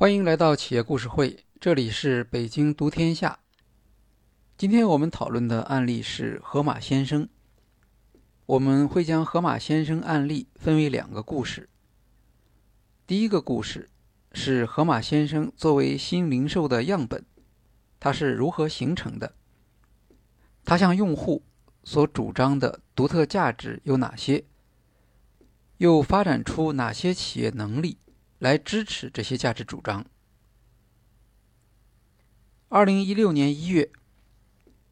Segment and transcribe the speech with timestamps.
[0.00, 3.40] 欢迎来到企业故事会，这里是北京读天下。
[4.56, 7.28] 今天我们讨论的案例是河马先生。
[8.46, 11.68] 我们会将河马先生案例分为两个故事。
[13.06, 13.90] 第一个故事
[14.32, 17.22] 是河马先生作为新零售的样本，
[18.00, 19.34] 它是如何形成的？
[20.64, 21.42] 它向用户
[21.84, 24.46] 所主张的独特价值有哪些？
[25.76, 27.98] 又发展出哪些企业能力？
[28.40, 30.04] 来支持这些价值主张。
[32.70, 33.90] 二零一六年一月，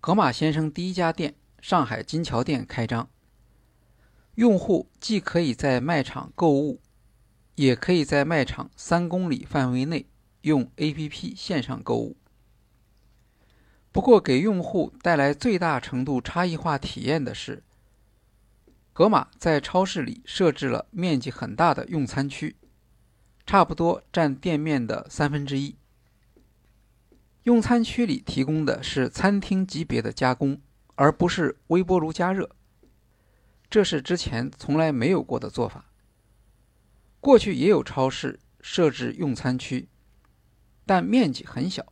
[0.00, 3.08] 格马先生第一家店——上海金桥店开张。
[4.34, 6.82] 用户既可以在卖场购物，
[7.54, 10.06] 也可以在卖场三公里范围内
[10.42, 12.18] 用 APP 线上购物。
[13.90, 17.64] 不过，给用户带来最大程度差异化体验的是，
[18.92, 22.54] 盒马在超市里设置了面积很大的用餐区。
[23.48, 25.74] 差不多占店面的三分之一。
[27.44, 30.60] 用餐区里提供的是餐厅级别的加工，
[30.96, 32.50] 而不是微波炉加热。
[33.70, 35.86] 这是之前从来没有过的做法。
[37.20, 39.88] 过去也有超市设置用餐区，
[40.84, 41.90] 但面积很小，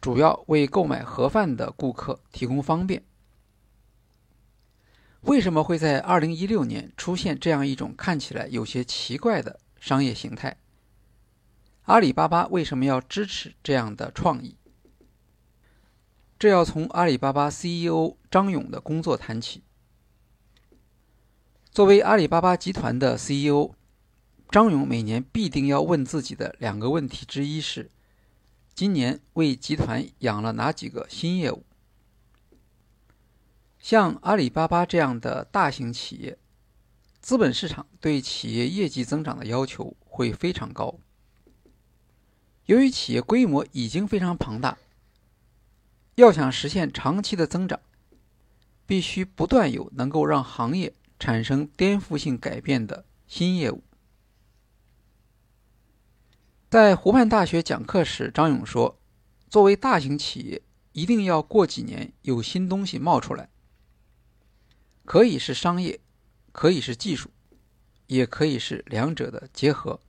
[0.00, 3.02] 主要为购买盒饭的顾客提供方便。
[5.22, 10.56] 为什么会在2016年出现这样一种看起来有些奇怪的商业形态？
[11.86, 14.56] 阿里巴巴为什么要支持这样的创意？
[16.36, 19.62] 这要从阿里巴巴 CEO 张勇的工作谈起。
[21.70, 23.70] 作为阿里巴巴集团的 CEO，
[24.50, 27.88] 张勇每年必定要问自己的两个问题之一是：
[28.74, 31.64] 今年为集团养了哪几个新业务？
[33.78, 36.36] 像阿里巴巴这样的大型企业，
[37.20, 40.98] 资本市场对企业业绩增长的要求会非常高。
[42.66, 44.76] 由于企业规模已经非常庞大，
[46.16, 47.80] 要想实现长期的增长，
[48.86, 53.84] 必须不断有能够让行业产生颠覆性改变的新业务。
[56.68, 58.98] 在湖畔大学讲课时，张勇说
[59.48, 60.60] ：“作为大型企业，
[60.90, 63.48] 一定要过几年有新东西冒出来，
[65.04, 66.00] 可以是商业，
[66.50, 67.30] 可以是技术，
[68.08, 70.00] 也可以是两者的结合。”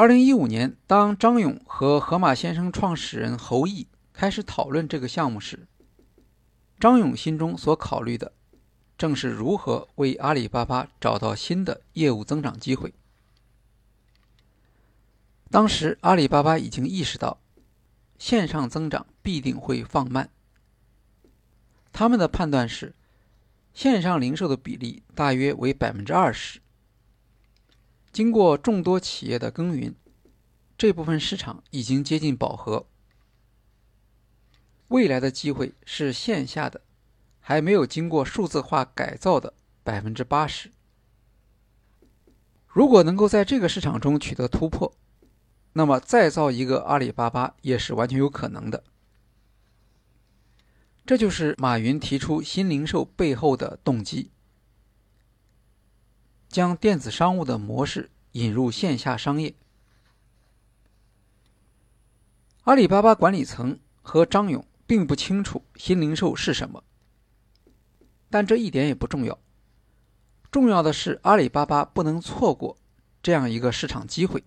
[0.00, 5.68] 二零一五年，当张勇和盒马先生创始人侯毅开始讨论这个项目时，
[6.78, 8.32] 张勇心中所考虑的
[8.96, 12.94] 正是如何为阿里巴巴找到新的业务增长机会。
[15.50, 17.38] 当时，阿里巴巴已经意识到
[18.18, 20.30] 线上增长必定会放慢，
[21.92, 22.94] 他们的判断是，
[23.74, 26.62] 线上零售的比例大约为百分之二十。
[28.12, 29.94] 经过众多企业的耕耘，
[30.76, 32.86] 这部分市场已经接近饱和。
[34.88, 36.80] 未来的机会是线下的，
[37.38, 39.54] 还没有经过数字化改造的
[39.84, 40.72] 百分之八十。
[42.66, 44.92] 如果能够在这个市场中取得突破，
[45.74, 48.82] 那么再造一个阿里巴巴也是完全有可能的。
[51.06, 54.30] 这就是马云提出新零售背后的动机。
[56.50, 59.54] 将电子商务的模式引入线下商业。
[62.64, 66.82] 阿里巴巴管理层和张勇并不清楚新零售是什么，
[68.28, 69.38] 但这一点也不重要。
[70.50, 72.76] 重要的是阿里巴巴不能错过
[73.22, 74.42] 这样一个市场机会。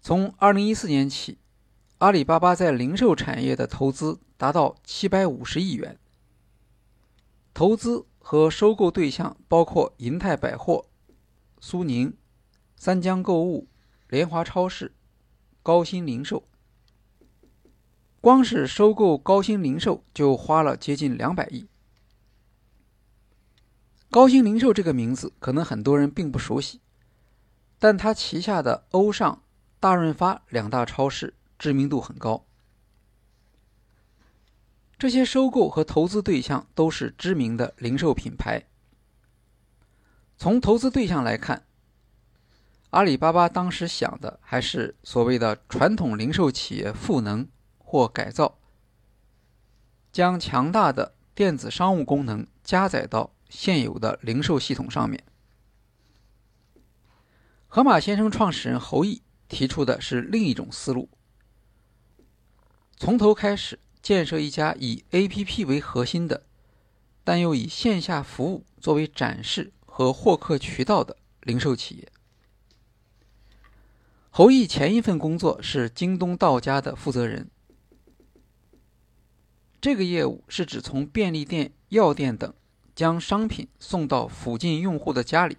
[0.00, 1.36] 从二零一四年起，
[1.98, 5.98] 阿里巴巴在零售产业的投资达到七百五十亿元，
[7.52, 8.06] 投资。
[8.30, 10.84] 和收购对象包括银泰百货、
[11.60, 12.14] 苏宁、
[12.76, 13.68] 三江购物、
[14.06, 14.94] 联华超市、
[15.62, 16.46] 高新零售。
[18.20, 21.68] 光是收购高新零售就花了接近两百亿。
[24.10, 26.82] 高新零售这个名字可能很多人并不熟悉，
[27.78, 29.42] 但它旗下的欧尚、
[29.80, 32.44] 大润发两大超市知名度很高。
[34.98, 38.64] 这些收购和投资对象都是知名的零售品牌。
[40.36, 41.66] 从投资对象来看，
[42.90, 47.46] 阿里巴巴当时想的还是所谓的传统零售企业赋能
[47.78, 48.58] 或改造，
[50.10, 55.22] 将强大的电子商务功能加载到现有的零售系统上面。
[57.68, 61.08] 盒马先生创始人侯毅提出的是另一种思路，
[62.96, 63.78] 从头开始。
[64.08, 66.46] 建设一家以 A.P.P 为核心的，
[67.24, 72.08] 但又以线下服务作为展示和获客渠道的零售企业。
[74.30, 77.50] 侯毅前一份工作是京东到家的负责人，
[79.78, 82.54] 这个业务是指从便利店、药店等
[82.94, 85.58] 将商品送到附近用户的家里。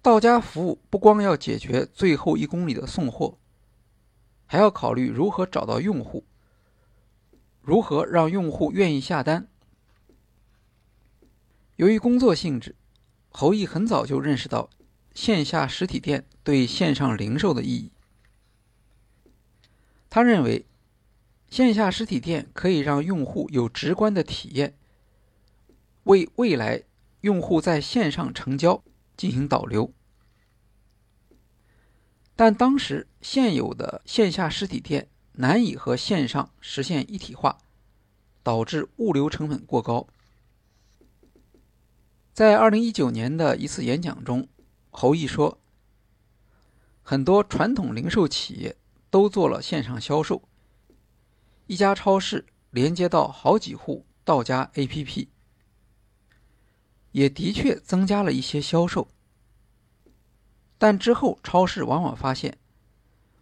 [0.00, 3.36] 到家服务不光要解决最后一公里的送货，
[4.46, 6.24] 还要考虑如何找到用户，
[7.64, 9.48] 如何让用户愿意下单。
[11.76, 12.76] 由于工作性质，
[13.30, 14.70] 侯毅很早就认识到
[15.14, 17.90] 线下实体店对线上零售的意义。
[20.08, 20.66] 他认为，
[21.48, 24.76] 线下实体店可以让用户有直观的体验，
[26.04, 26.84] 为未来
[27.22, 28.84] 用户在线上成交。
[29.16, 29.94] 进行导流，
[32.34, 37.58] 但当时现有的线下实体店难以和线上实现一体化，
[38.42, 40.06] 导致物流成本过高。
[42.32, 44.48] 在二零一九年的一次演讲中，
[44.90, 45.58] 侯毅说
[47.02, 48.76] ：“很多传统零售企业
[49.10, 50.42] 都做了线上销售，
[51.66, 55.28] 一家超市连接到好几户到家 APP。”
[57.12, 59.06] 也的确增加了一些销售，
[60.78, 62.58] 但之后超市往往发现，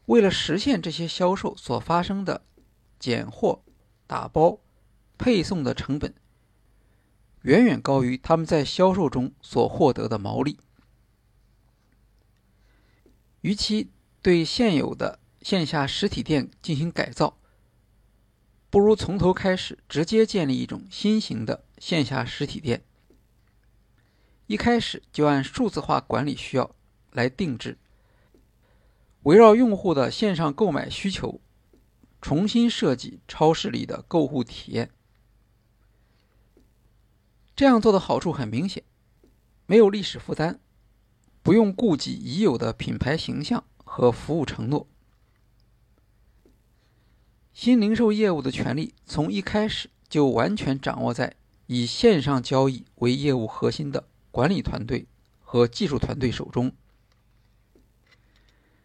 [0.06, 2.44] 为了实现这些销售所发生的
[2.98, 3.62] 拣货、
[4.06, 4.58] 打包、
[5.16, 6.14] 配送的成本，
[7.42, 10.58] 远远高于他们在销售中所获得的毛利。
[13.42, 13.90] 与其
[14.20, 17.38] 对现有的线下实体店进行改造，
[18.70, 22.84] 不如从头开始，直接建立一种新型的线下实体店。
[24.46, 26.74] 一开始就按数字化管理需要
[27.10, 27.78] 来定制，
[29.22, 31.40] 围绕用户的线上购买需求，
[32.20, 34.90] 重新设计超市里的购物体验。
[37.54, 38.82] 这样做的好处很明显，
[39.66, 40.58] 没有历史负担，
[41.42, 44.86] 不用顾及已有的品牌形象和服务承诺。
[47.52, 51.36] 新零售业务的权利从一开始就完全掌握在
[51.66, 54.04] 以线上交易为业务核心的。
[54.32, 55.06] 管理团队
[55.40, 56.72] 和技术团队手中，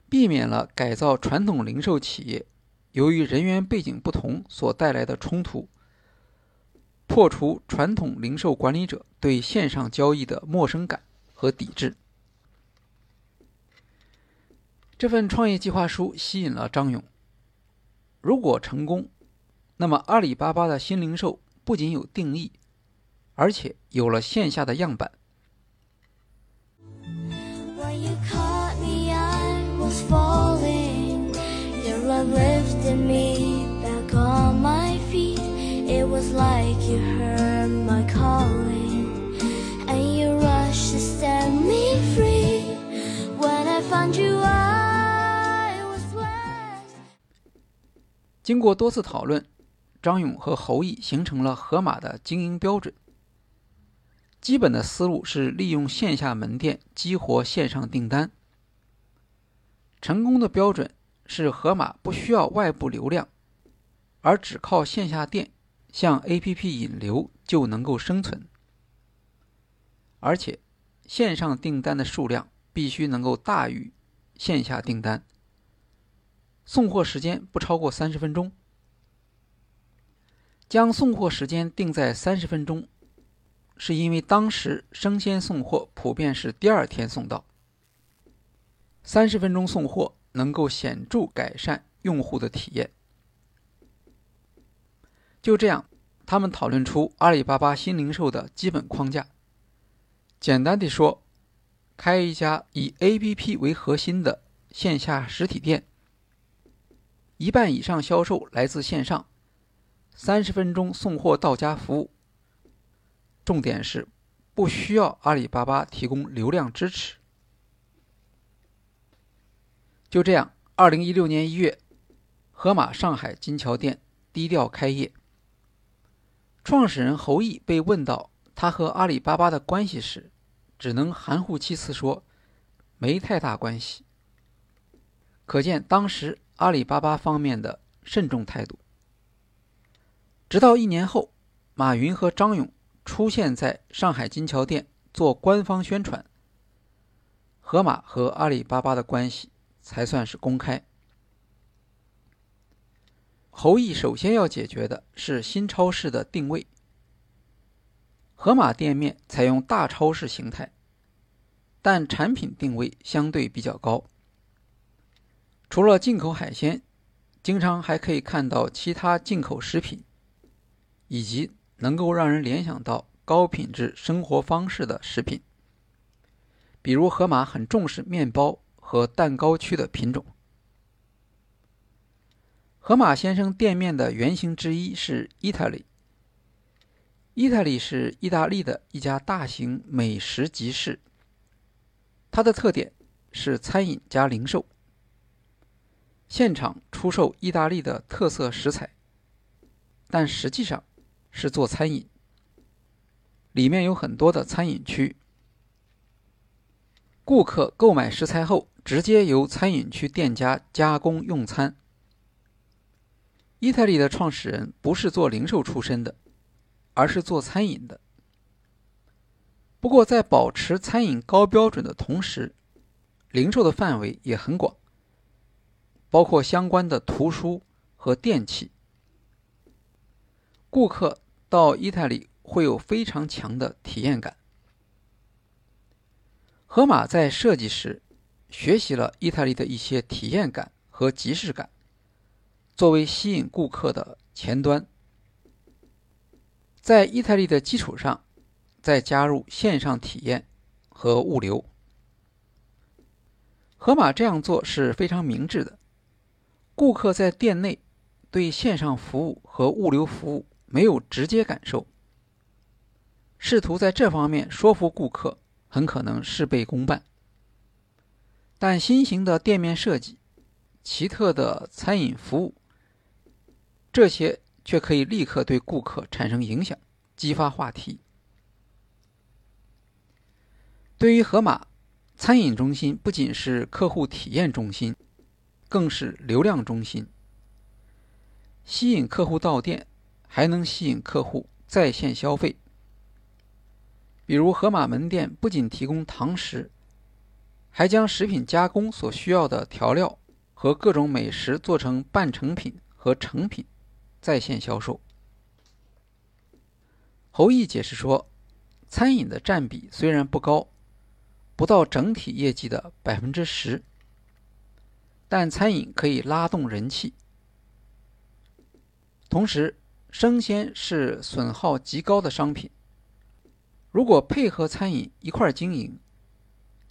[0.10, 2.46] 避免了改造传统零售企业
[2.92, 5.68] 由于人员背景不同所带来的冲突，
[7.06, 11.96] 破除传统零售管理者对线上交易的陌生感和抵制。
[14.98, 17.04] 这份创业计划书吸引了张勇。
[18.22, 19.10] 如果成功，
[19.76, 22.52] 那么阿里巴巴的新零售不仅有定义，
[23.36, 25.12] 而且有了线下的样板。
[48.44, 49.46] 经过多次讨论，
[50.02, 52.94] 张勇和侯毅形成了盒马的经营标准。
[54.40, 58.32] 基本的思路是利用线下门店激活线上订单。
[60.08, 60.90] 成功的标准
[61.26, 63.28] 是盒马不需要外部流量，
[64.22, 65.52] 而只靠线下店
[65.92, 68.48] 向 APP 引流就能够生存。
[70.22, 70.60] 而且，
[71.06, 73.92] 线上订单的数量必须能够大于
[74.38, 75.26] 线下订单。
[76.64, 78.54] 送货时间不超过三十分钟，
[80.70, 82.88] 将送货时间定在三十分钟，
[83.76, 87.44] 是因为当时生鲜送货普遍是第二天送到。
[89.08, 92.92] 三十分钟送货能够显著改善用户的体验。
[95.42, 95.86] 就这样，
[96.26, 99.28] 他们讨论出阿里巴巴新零售的基本框架。
[100.42, 101.24] 简单的说，
[101.96, 105.88] 开一家以 APP 为核心的线下实体店。
[107.38, 109.26] 一半以上销售来自线上，
[110.14, 112.12] 三十分钟送货到家服务。
[113.46, 114.06] 重点是
[114.54, 117.16] 不需要阿里巴巴提供流量支持。
[120.10, 121.80] 就这样，二零一六年一月，
[122.52, 124.02] 盒马上海金桥店
[124.34, 125.12] 低调开业。
[126.64, 130.32] 创始人侯毅被问到他和阿里巴巴的关系时，
[130.78, 132.24] 只能含糊其辞说
[132.98, 134.04] 没太大关系。
[135.46, 136.40] 可见当时。
[136.58, 138.80] 阿里巴巴方面的慎重态度，
[140.50, 141.32] 直到一年后，
[141.76, 142.74] 马云和张勇
[143.06, 146.26] 出现在上海金桥店做官方宣传，
[147.60, 149.52] 盒马和阿里巴巴的关系
[149.88, 150.84] 才算是公开。
[153.50, 156.68] 侯毅首先要解决的是新超市的定位。
[158.36, 160.74] 盒马店面采用大超市形态，
[161.82, 164.04] 但产品定位相对比较高。
[165.70, 166.82] 除了进口海鲜，
[167.42, 170.04] 经常还可以看到其他进口食品，
[171.08, 175.42] 以及能够让人联想到高品质生活方式的食品。
[176.82, 180.26] 比如，盒马很重视面包和蛋糕区的品种。
[182.80, 185.84] 盒马先生店面的原型之一是 Italy。
[187.36, 191.02] Italy 是意大利的一家大型美食集市，
[192.32, 192.94] 它的特点
[193.34, 194.66] 是餐饮加零售，
[196.30, 198.96] 现场出售意大利的特色食材，
[200.10, 200.82] 但实际上
[201.30, 202.08] 是做餐饮，
[203.52, 205.18] 里面有很多的餐饮区。
[207.26, 211.76] 顾客购买食材后，直接由餐饮区店家加工用餐。
[213.60, 216.16] 伊泰利的创始人不是做零售出身的，
[216.94, 218.00] 而是做餐饮的。
[219.82, 222.56] 不过，在保持餐饮高标准的同时，
[223.32, 224.78] 零售的范围也很广，
[226.10, 227.64] 包括相关的图书
[227.98, 228.72] 和电器。
[230.70, 234.38] 顾客到伊泰利会有非常强的体验感。
[236.66, 238.02] 盒马在设计时
[238.50, 241.70] 学习了意大利的一些体验感和即视感，
[242.76, 244.88] 作为吸引顾客的前端，
[246.80, 248.24] 在意大利的基础上
[248.82, 250.48] 再加入线上体验
[250.90, 251.66] 和物流。
[253.76, 255.78] 盒马这样做是非常明智的。
[256.74, 257.80] 顾客在店内
[258.32, 261.86] 对线上服务和物流服务没有直接感受，
[263.38, 265.38] 试图在这方面说服顾客。
[265.70, 267.04] 很可能事倍功半，
[268.60, 270.18] 但新型的店面设计、
[270.84, 272.56] 奇特的餐饮服务，
[273.94, 276.78] 这些却可以立刻对顾客产生影响，
[277.16, 278.00] 激发话题。
[280.98, 281.68] 对于盒马，
[282.16, 284.96] 餐饮中心不仅是客户体验中心，
[285.70, 287.08] 更是流量中心。
[288.66, 289.86] 吸引客户到店，
[290.28, 292.58] 还能吸引客户在线消费。
[294.26, 296.72] 比如，盒马门店不仅提供堂食，
[297.78, 300.18] 还将食品加工所需要的调料
[300.56, 303.64] 和各种美食做成半成品和成品，
[304.20, 305.00] 在线销售。
[307.30, 308.32] 侯毅解释说，
[308.88, 310.70] 餐饮的占比虽然不高，
[311.56, 313.84] 不到整体业绩的百分之十，
[315.30, 317.14] 但餐饮可以拉动人气。
[319.30, 319.80] 同时，
[320.10, 322.72] 生鲜是损耗极高的商品。
[323.92, 326.00] 如果配合餐饮一块经营，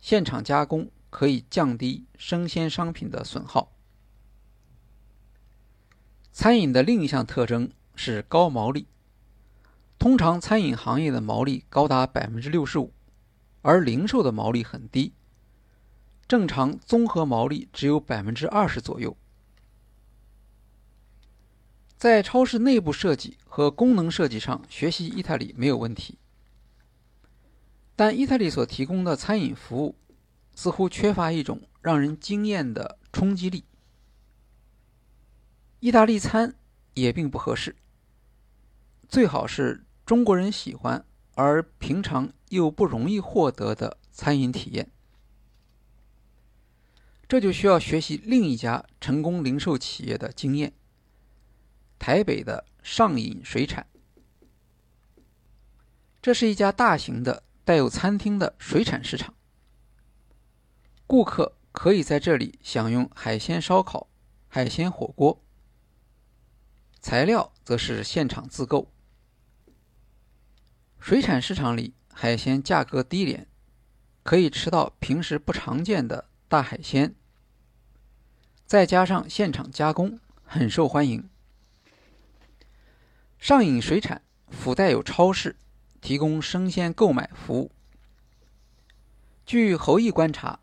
[0.08, 3.72] 现场加工可以降低生鲜商品的损耗。
[6.30, 8.86] 餐饮的另一项特征是高毛利，
[9.98, 12.92] 通常餐饮行业的毛利高达百分之六十五，
[13.62, 15.12] 而零售的毛利很低，
[16.28, 19.16] 正常综合毛利只有百分之二十左右。
[21.96, 26.16] 在超市内部设计和功能设计上学习意大利没有问题。
[27.98, 29.96] 但意大利所提供的餐饮服务
[30.54, 33.64] 似乎缺乏一种让人惊艳的冲击力。
[35.80, 36.54] 意大利餐
[36.92, 37.74] 也并不合适，
[39.08, 44.90] 最好是中国人喜欢而平常又不容易获得的餐饮体验。
[47.26, 50.74] 这就需要学习另一家成功零售企业的经验——
[51.98, 53.86] 台北的上瘾水产。
[56.20, 57.42] 这是一家大型的。
[57.66, 59.34] 带有餐厅的水产市场，
[61.04, 64.08] 顾客可以在这里享用海鲜烧烤、
[64.46, 65.42] 海鲜火锅，
[67.00, 68.92] 材料则是现场自购。
[71.00, 73.48] 水产市场里海鲜价格低廉，
[74.22, 77.16] 可以吃到平时不常见的大海鲜，
[78.64, 81.28] 再加上现场加工，很受欢迎。
[83.40, 85.56] 上影水产附带有超市。
[86.00, 87.70] 提供生鲜购买服务。
[89.44, 90.60] 据侯毅观察，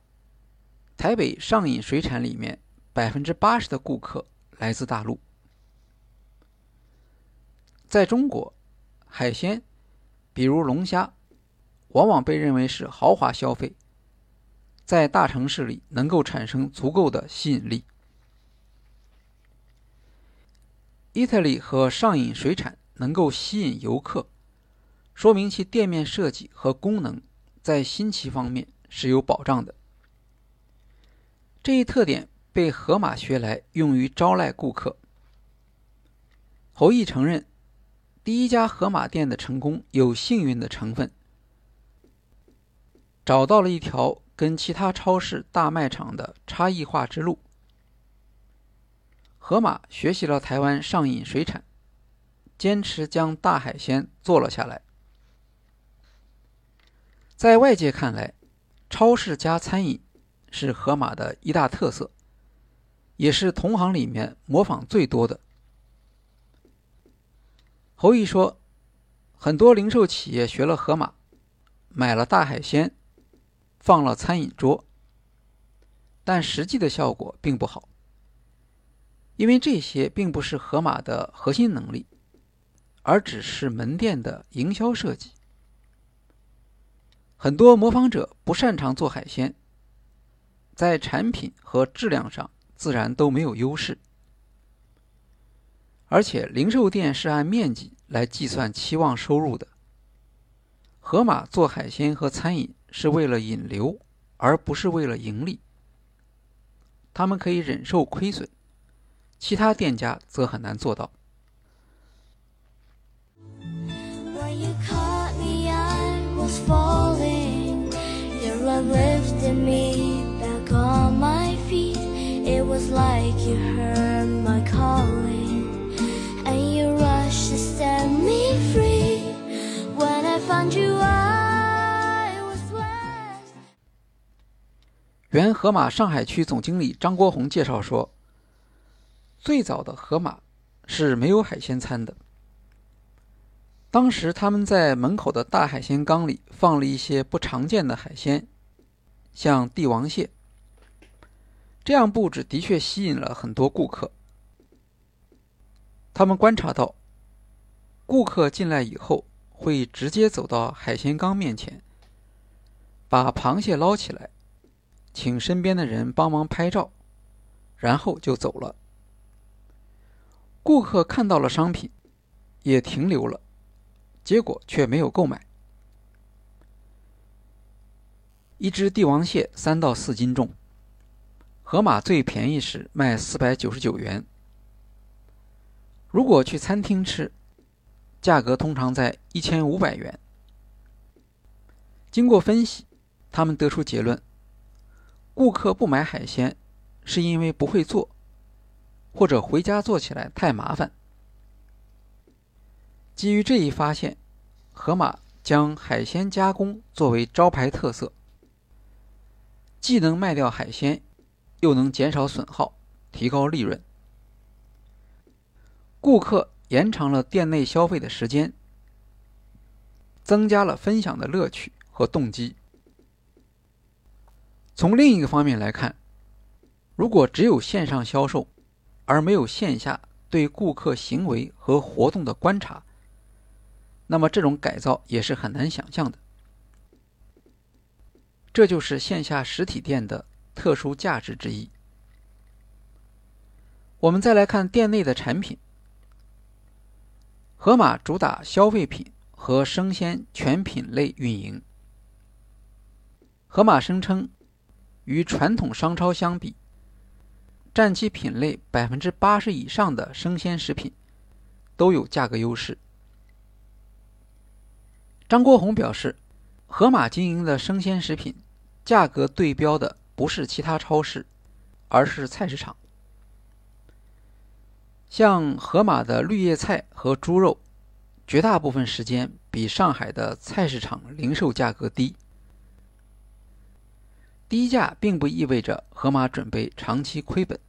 [0.97, 2.59] 台北上瘾水产里面
[2.91, 5.19] 百分之八十的顾客来自大陆。
[7.87, 8.53] 在中国，
[9.05, 9.61] 海鲜，
[10.33, 11.13] 比如龙虾，
[11.89, 13.75] 往往被认为是豪华消费，
[14.83, 17.85] 在大城市里能够产生足够的吸引力。
[21.13, 24.27] 意大利和上瘾水产能够吸引游客。
[25.13, 27.21] 说明其店面设计和功能
[27.61, 29.75] 在新奇方面是有保障的。
[31.61, 34.97] 这一特点被盒马学来用于招徕顾客。
[36.73, 37.45] 侯毅承认，
[38.23, 41.11] 第一家盒马店的成功有幸运的成分，
[43.23, 47.39] 找到了一条跟其他超市大卖场的差异化之路。
[49.37, 51.63] 河马学习了台湾上瘾水产，
[52.57, 54.81] 坚持将大海鲜做了下来。
[57.43, 58.33] 在外界看来，
[58.89, 60.01] 超市加餐饮
[60.49, 62.09] 是河马的一大特色，
[63.17, 65.41] 也是同行里面模仿最多的。
[67.95, 68.61] 侯毅说，
[69.33, 71.15] 很多零售企业学了河马，
[71.89, 72.95] 买了大海鲜，
[73.77, 74.85] 放了餐饮桌，
[76.23, 77.89] 但实际的效果并不好。
[79.35, 82.05] 因为这些并不是盒马的核心能力，
[83.01, 85.31] 而只是门店的营销设计。
[87.43, 89.53] 很多模仿者不擅长做海鲜，
[90.75, 93.97] 在产品和质量上自然都没有优势。
[96.07, 99.67] 而且零售店是按面积来计算期望收入的，
[101.01, 103.99] 盒马做海鲜和餐饮是为了引流，
[104.37, 105.59] 而不是为了盈利。
[107.13, 108.47] 他们可以忍受亏损。
[109.37, 111.11] 其他店家则很难做到。
[135.29, 138.13] 原盒马上海区总经理张国红介绍说。
[139.43, 140.37] 最早的河马
[140.85, 142.15] 是没有海鲜餐的。
[143.91, 148.47] 当时他们在门口的大海鲜缸里放了一些不常见的海鲜，
[149.33, 150.29] 像帝王蟹。
[151.83, 154.11] 这样布置的确吸引了很多顾客。
[156.13, 156.95] 他们观察到，
[158.05, 161.81] 顾客进来以后会直接走到海鲜缸面前，
[163.09, 164.29] 把螃蟹捞起来，
[165.13, 166.91] 请身边的人帮忙拍照，
[167.75, 168.75] 然后就走了。
[170.61, 171.89] 顾客看到了商品，
[172.61, 173.41] 也停留了，
[174.23, 175.45] 结果却没有购买。
[178.57, 180.49] 一只帝王蟹三到四斤重，
[181.63, 184.25] 河马最便宜时卖四百九十九元。
[186.09, 187.31] 如果去餐厅吃，
[188.21, 190.19] 价格通常在一千五百元。
[192.11, 192.85] 经过分析，
[193.31, 194.21] 他们得出结论：
[195.33, 196.55] 顾客不买海鲜，
[197.03, 198.09] 是因为不会做。
[199.15, 200.91] 或者回家做起来太麻烦。
[203.15, 204.17] 基于这一发现，
[204.71, 208.11] 盒马将海鲜加工作为招牌特色，
[209.83, 211.01] 既能卖掉海鲜，
[211.59, 212.77] 又能减少损耗，
[213.11, 213.83] 提高利润。
[215.99, 218.53] 顾客延长了店内消费的时间，
[220.23, 222.55] 增加了分享的乐趣和动机。
[224.73, 225.97] 从另一个方面来看，
[226.95, 228.47] 如果只有线上销售，
[229.03, 232.85] 而没有线下对顾客行为和活动的观察，
[234.07, 236.17] 那么这种改造也是很难想象的。
[238.53, 241.71] 这就是线下实体店的特殊价值之一。
[243.99, 245.57] 我们再来看店内的产品，
[247.57, 251.61] 盒马主打消费品和生鲜全品类运营。
[253.47, 254.29] 盒马声称，
[255.05, 256.55] 与传统商超相比。
[257.73, 260.91] 占其品类百分之八十以上的生鲜食品
[261.75, 262.77] 都有价格优势。
[265.27, 266.15] 张国红表示，
[266.75, 268.33] 盒马经营的生鲜食品
[268.83, 271.23] 价格对标的不是其他超市，
[271.87, 272.75] 而是菜市场。
[275.07, 277.59] 像盒马的绿叶菜和猪肉，
[278.25, 282.15] 绝大部分时间比上海的菜市场零售价格低。
[284.49, 287.59] 低价并不意味着盒马准备长期亏本。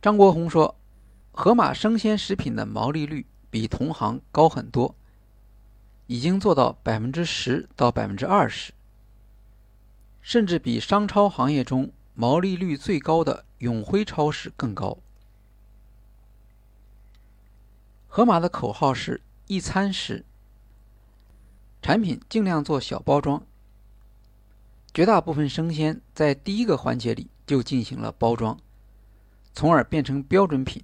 [0.00, 0.76] 张国红说
[1.34, 4.94] ：“盒马生鲜食品的毛利率比同行高很多，
[6.10, 8.72] 已经做到百分之十到百分之二十，
[10.20, 14.98] 甚至比商超行业中毛利率最高的永辉超市更高。”
[18.08, 20.24] 盒马的口号是一餐食，
[21.80, 23.46] 产品尽量做小包装。
[24.92, 28.58] 绝大部分生鲜在第一个环节里就进行了包装，
[29.52, 30.82] 从而变成标准品，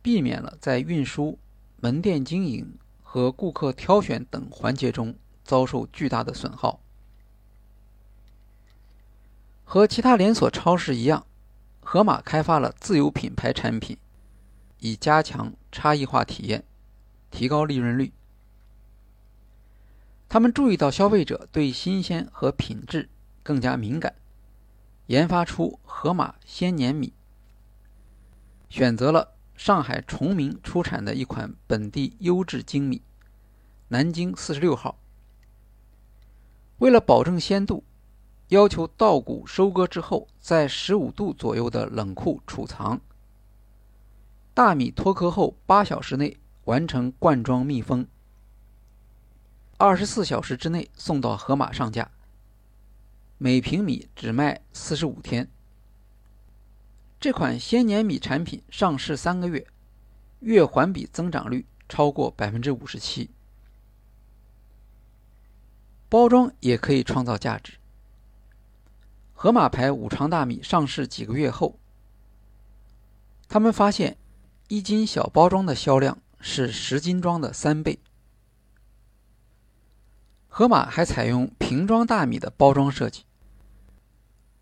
[0.00, 1.38] 避免了在运输、
[1.76, 2.78] 门店经营
[3.14, 6.80] 和顾客挑选等环节中遭受巨大的损耗。
[9.62, 11.24] 和其他连锁超市一样，
[11.80, 13.96] 盒马开发了自有品牌产品，
[14.80, 16.64] 以加强差异化体验，
[17.30, 18.12] 提高利润率。
[20.28, 23.08] 他们注意到消费者对新鲜和品质
[23.44, 24.16] 更加敏感，
[25.06, 27.12] 研发出盒马鲜年米。
[28.68, 33.02] 选择了上海崇明出产的一款本地优质精米——
[33.88, 34.98] 南京四十六号。
[36.78, 37.84] 为了保证鲜度，
[38.48, 43.00] 要求稻谷收割之后在十五度左右的冷库储藏。
[44.52, 48.06] 大米脱壳后八小时内完成灌装密封，
[49.78, 52.10] 二十四小时之内送到盒马上架。
[53.38, 55.48] 每平米只卖四十五天。
[57.24, 59.66] 这款鲜年米产品上市三个月，
[60.40, 63.30] 月环比增长率超过百分之五十七。
[66.10, 67.78] 包装也可以创造价值。
[69.32, 71.78] 盒马牌五常大米上市几个月后，
[73.48, 74.18] 他们发现
[74.68, 77.98] 一斤小包装的销量是十斤装的三倍。
[80.48, 83.24] 盒马还采用瓶装大米的包装设计。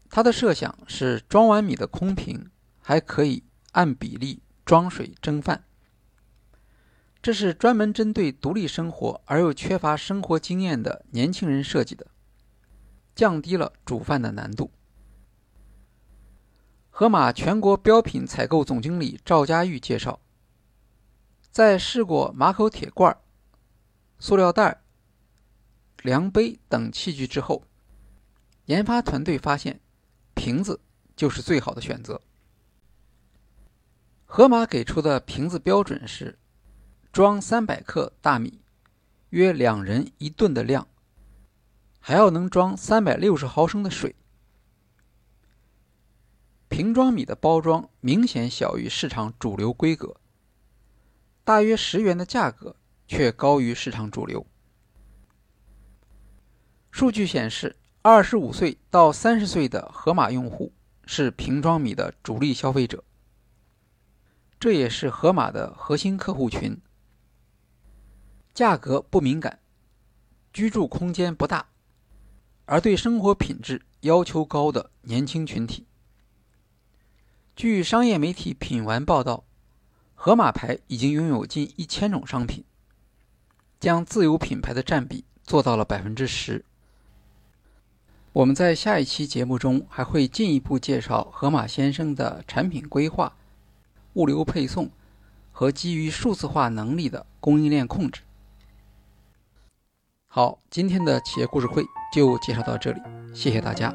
[0.09, 2.51] 它的设想是装完米的空瓶
[2.83, 5.65] 还可以按比例装水蒸饭，
[7.23, 12.09] 这是专门针对独立生活而又缺乏生活经验的年轻人设计的，
[13.15, 14.71] 降低了煮饭的难度。
[16.91, 20.21] 盒马全国标品采购总经理赵佳玉介绍，
[21.51, 23.17] 在试过马口铁罐、
[24.19, 24.83] 塑料袋、
[26.03, 27.63] 量杯等器具之后，
[28.67, 29.81] 研发团队发现。
[30.35, 30.81] 瓶子
[31.15, 32.21] 就是最好的选择。
[34.35, 36.39] 盒马给出的瓶子标准是
[37.13, 38.63] 装三百克大米，
[39.29, 40.89] 约两人一顿的量，
[42.01, 44.17] 还要能装三百六十毫升的水。
[46.71, 50.17] 瓶装米的包装明显小于市场主流规格，
[51.45, 52.75] 大约十元的价格
[53.07, 54.47] 却高于市场主流。
[56.91, 57.77] 数据显示。
[58.01, 60.73] 二十五岁到三十岁的盒马用户
[61.05, 63.05] 是瓶装米的主力消费者，
[64.63, 66.81] 这也是盒马的核心客户群。
[68.55, 69.59] 价格不敏感，
[70.53, 71.67] 居住空间不大，
[72.67, 75.89] 而对生活品质要求高的年轻群体。
[77.57, 79.43] 据商业媒体品玩报道，
[80.15, 82.65] 盒马牌已经拥有近一千种商品，
[83.81, 86.65] 将自有品牌的占比做到了百分之十。
[88.33, 93.37] 我们在下一期节目中还会进一步介绍盒马先生的产品规划、
[94.15, 94.91] 物流配送
[95.51, 98.23] 和基于数字化能力的供应链控制。
[100.27, 103.01] 好，今天的企业故事会就介绍到这里，
[103.35, 103.95] 谢谢大家。